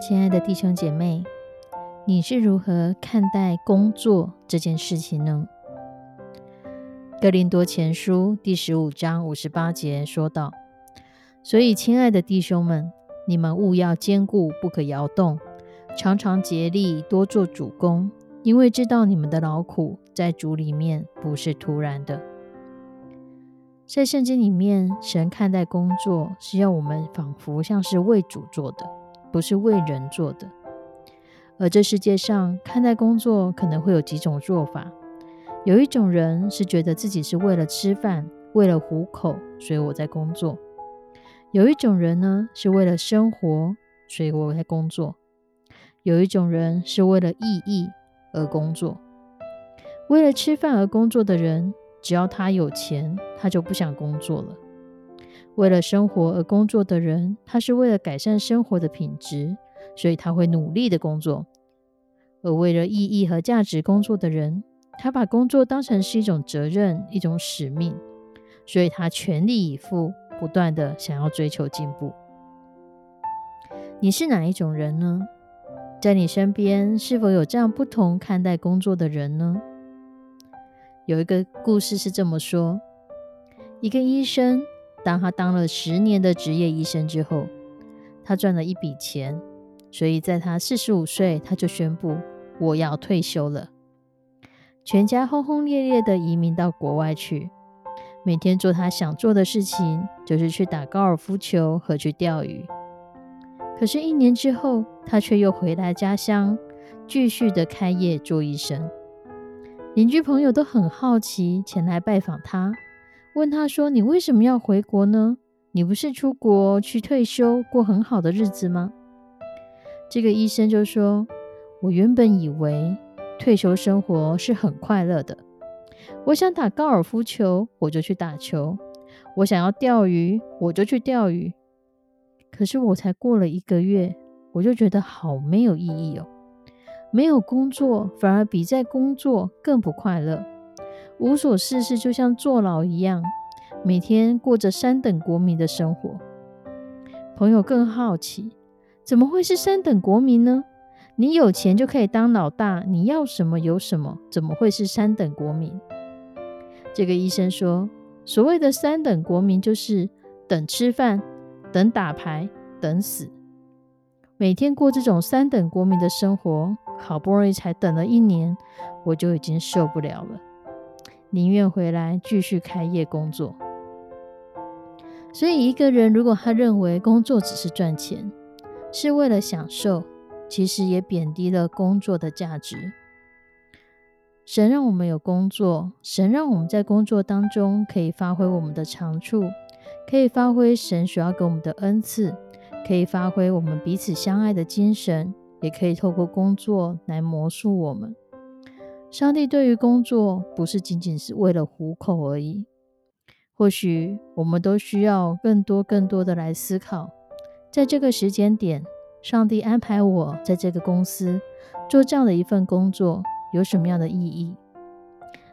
[0.00, 1.24] 亲爱的弟兄姐妹，
[2.06, 5.48] 你是如何看待工作这件事情呢？
[7.20, 10.52] 哥林多前书第十五章五十八节说道
[11.42, 12.92] ：“所以，亲爱的弟兄们，
[13.26, 15.36] 你们务要坚固，不可摇动，
[15.96, 18.08] 常常竭力多做主公，
[18.44, 22.22] 因为知道你们的劳苦在主里面不是突然的。”
[23.84, 28.86] 在圣经里面，神看待工作是要我们仿佛像是为主做的。
[29.32, 30.50] 不是为人做的，
[31.58, 34.90] 而这世界上看待工作可能会有几种做法。
[35.64, 40.56] 有一种人是觉得自己是为了吃饭，为了糊口，所以我在工作；
[41.52, 43.76] 有一种人呢是为了生活，
[44.08, 45.16] 所以我在工作；
[46.02, 47.88] 有一种人是为了意义
[48.32, 49.00] 而工作。
[50.08, 54.56] 为了吃饭而工作的人，只要他有钱，他就不想工作了。
[55.58, 59.56] 为了生活而工作的人，他是为了改善生活的品质，
[59.96, 61.46] 所以他会努力的工作；
[62.42, 64.62] 而为了意义和价值工作的人，
[65.00, 67.92] 他把工作当成是一种责任、一种使命，
[68.66, 72.12] 所以他全力以赴，不断的想要追求进步。
[73.98, 75.20] 你是哪一种人呢？
[76.00, 79.60] 在你身边是否有这样不同看待工作的人呢？
[81.06, 82.80] 有一个故事是这么说：
[83.80, 84.62] 一个医生。
[85.08, 87.46] 当他当了十年的职业医生之后，
[88.22, 89.40] 他赚了一笔钱，
[89.90, 92.14] 所以在他四十五岁，他就宣布
[92.60, 93.70] 我要退休了。
[94.84, 97.48] 全家轰轰烈烈的移民到国外去，
[98.22, 102.66] 每天做他想做的事情，就是去打高尔夫球和去钓鱼。
[103.78, 106.58] 可是，一年之后，他却又回来家乡，
[107.06, 108.86] 继续的开业做医生。
[109.94, 112.74] 邻居朋友都很好奇，前来拜访他。
[113.34, 115.36] 问他说：“你为什么要回国呢？
[115.72, 118.92] 你不是出国去退休，过很好的日子吗？”
[120.10, 121.26] 这个医生就说
[121.82, 122.96] ：“我原本以为
[123.38, 125.36] 退休生活是很快乐的。
[126.24, 128.76] 我想打高尔夫球，我就去打球；
[129.36, 131.52] 我想要钓鱼，我就去钓鱼。
[132.50, 134.16] 可是我才过了一个月，
[134.52, 136.26] 我就觉得好没有意义哦。
[137.12, 140.44] 没有工作，反而比在工作更不快乐。”
[141.18, 143.22] 无所事事，就像坐牢一样，
[143.84, 146.16] 每天过着三等国民的生活。
[147.36, 148.50] 朋友更好奇，
[149.04, 150.64] 怎么会是三等国民呢？
[151.16, 155.72] 你有钱就可以当老大，你要什么有什么，怎么会是三等国民？
[156.94, 157.88] 这个医生说，
[158.24, 160.08] 所谓的三等国民，就是
[160.46, 161.20] 等吃饭、
[161.72, 162.48] 等打牌、
[162.80, 163.28] 等死，
[164.36, 168.56] 每天过这种三等国民的生活，好不容易才等了一年，
[169.04, 170.40] 我就已经受不了了。
[171.30, 173.54] 宁愿回来继续开业工作。
[175.32, 178.32] 所以，一个人如果他认为工作只是赚钱，
[178.90, 180.02] 是为了享受，
[180.48, 182.92] 其实也贬低了工作的价值。
[184.46, 189.44] 神让我们有工作，神让我们在工作当中可以发挥我们的长处，
[190.10, 192.34] 可以发挥神所要给我们的恩赐，
[192.86, 198.16] 可以发挥我们彼此相爱的精神，也可以透过工作来魔术我们。
[199.10, 202.66] 上帝对于工作不是仅仅是为了糊口而已。
[203.54, 207.10] 或许我们都需要更多、更多的来思考，
[207.72, 208.84] 在这个时间点，
[209.22, 211.40] 上帝安排我在这个公司
[211.88, 213.22] 做这样的一份工作，
[213.54, 214.54] 有什么样的意义？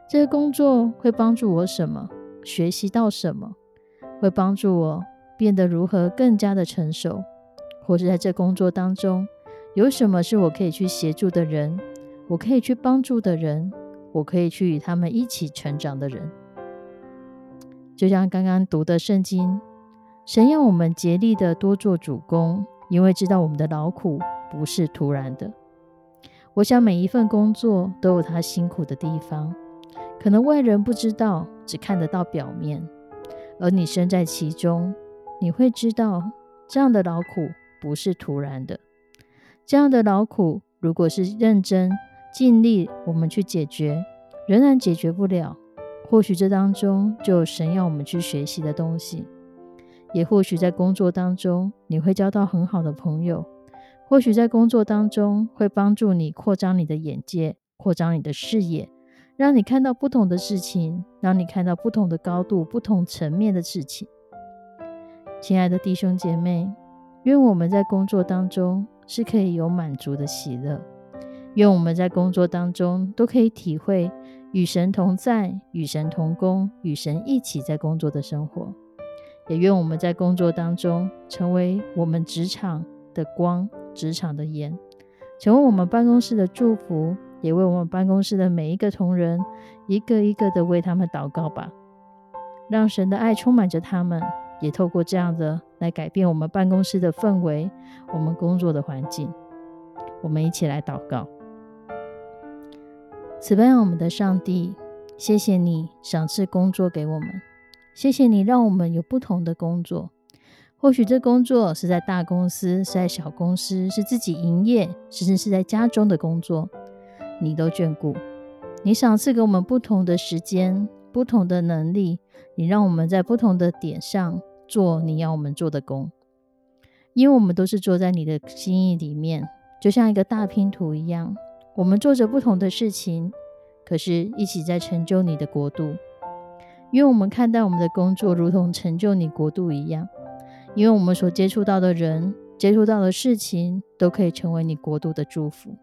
[0.09, 2.09] 这个工作会帮助我什么？
[2.43, 3.53] 学习到什么？
[4.19, 5.03] 会帮助我
[5.37, 7.23] 变得如何更加的成熟？
[7.83, 9.25] 或是在这工作当中，
[9.75, 11.79] 有什么是我可以去协助的人？
[12.27, 13.71] 我可以去帮助的人，
[14.11, 16.31] 我可以去与他们一起成长的人，
[17.95, 19.61] 就像刚刚读的圣经，
[20.25, 24.19] 神要我们竭力的多做主公，因为知道我们的劳苦
[24.49, 25.51] 不是突然的。
[26.55, 29.53] 我想每一份工作都有它辛苦的地方，
[30.19, 32.81] 可能外人不知道，只看得到表面，
[33.59, 34.95] 而你身在其中，
[35.39, 36.23] 你会知道
[36.67, 37.49] 这样的劳苦
[37.79, 38.79] 不是突然的。
[39.65, 41.91] 这样的劳苦，如果是认真
[42.37, 44.03] 尽力，我们去解决，
[44.45, 45.55] 仍然解决不了。
[46.09, 49.23] 或许这当中就有神要我们去学习的东西，
[50.13, 53.45] 也或许在工作当中你会交到很好的朋友，
[54.09, 58.89] 或许在工作当中会帮助你扩张你的眼界，扩张你的视野，
[59.37, 64.05] 让你看到不同的事情，让你看到不同的高度、不同层面的事情。
[65.39, 66.69] 亲爱的弟兄姐妹，
[67.23, 68.85] 愿我们在工作当中。
[69.07, 70.81] 是可以有满足的喜乐。
[71.55, 74.11] 愿我们在工作当中都可以体会
[74.51, 78.73] 与神同在、与神同工、与神一起在工作的生活。
[79.47, 84.77] 也愿我们在工作当中成为我们职场的光、职场的盐，
[85.39, 89.39] 成为我们办公室的祝福，也为我们办公室的每一个同仁
[89.87, 91.71] 一个一个的为他们祷告吧，
[92.69, 94.21] 让神的爱充满着他们。
[94.61, 97.69] 也透过这样的来改变我们办公室的氛围，
[98.13, 99.29] 我们工作的环境。
[100.23, 101.27] 我们一起来祷告：
[103.45, 104.73] 慈悲我们的上帝，
[105.19, 107.29] 谢谢你赏赐工作给我们，
[107.93, 110.09] 谢谢你让我们有不同的工作。
[110.77, 116.67] 或许这工作是在大公司，是在小公司，是自己营业，甚至是在家中的工作，
[117.39, 118.15] 你都眷顾。
[118.81, 120.89] 你赏赐给我们不同的时间。
[121.13, 122.17] 不同的能力，
[122.55, 126.11] 你让我们在不同的点上做你要我们做的工，
[127.13, 129.47] 因为我们都是坐在你的心意里面，
[129.79, 131.35] 就像一个大拼图一样。
[131.77, 133.33] 我们做着不同的事情，
[133.85, 135.95] 可是一起在成就你的国度。
[136.91, 140.07] 因为我们看待我们的工作如同成就你国度一样，
[140.73, 145.75] 因为我们所接触到的人、接触到的事情，都可以成为你国度的祝福。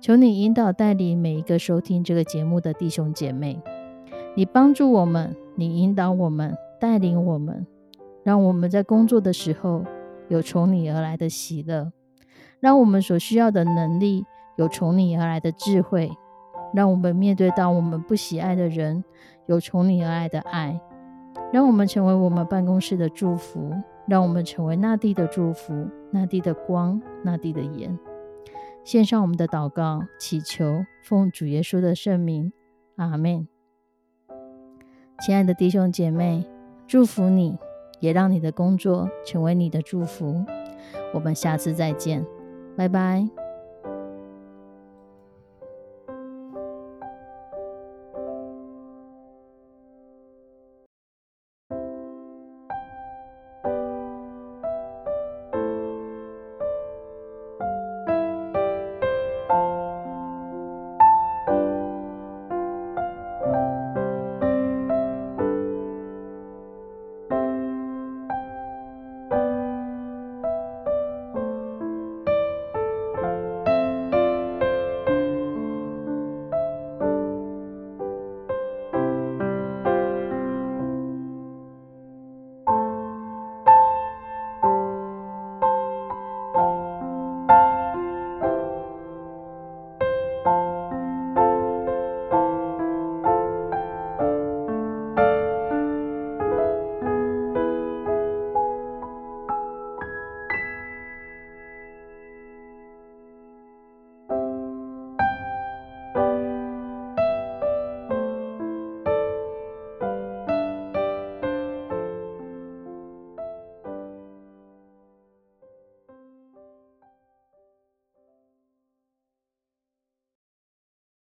[0.00, 3.60] 求你引导带领每一个收听这个节目的弟兄姐妹。
[4.36, 7.66] 你帮助我们，你引导我们，带领我们，
[8.22, 9.84] 让我们在工作的时候
[10.28, 11.92] 有从你而来的喜乐，
[12.60, 14.24] 让我们所需要的能力
[14.56, 16.10] 有从你而来的智慧，
[16.74, 19.04] 让我们面对到我们不喜爱的人
[19.46, 20.80] 有从你而来的爱，
[21.52, 23.72] 让我们成为我们办公室的祝福，
[24.06, 27.98] 让我们成为那地的祝福，那地的光，那地的盐。
[28.84, 32.52] 献上我们的祷告，祈求奉主耶稣的圣名，
[32.96, 33.46] 阿门。
[35.20, 36.44] 亲爱的弟兄姐妹，
[36.86, 37.56] 祝福你，
[38.00, 40.44] 也让你的工作成为你的祝福。
[41.14, 42.26] 我们下次再见，
[42.76, 43.41] 拜拜。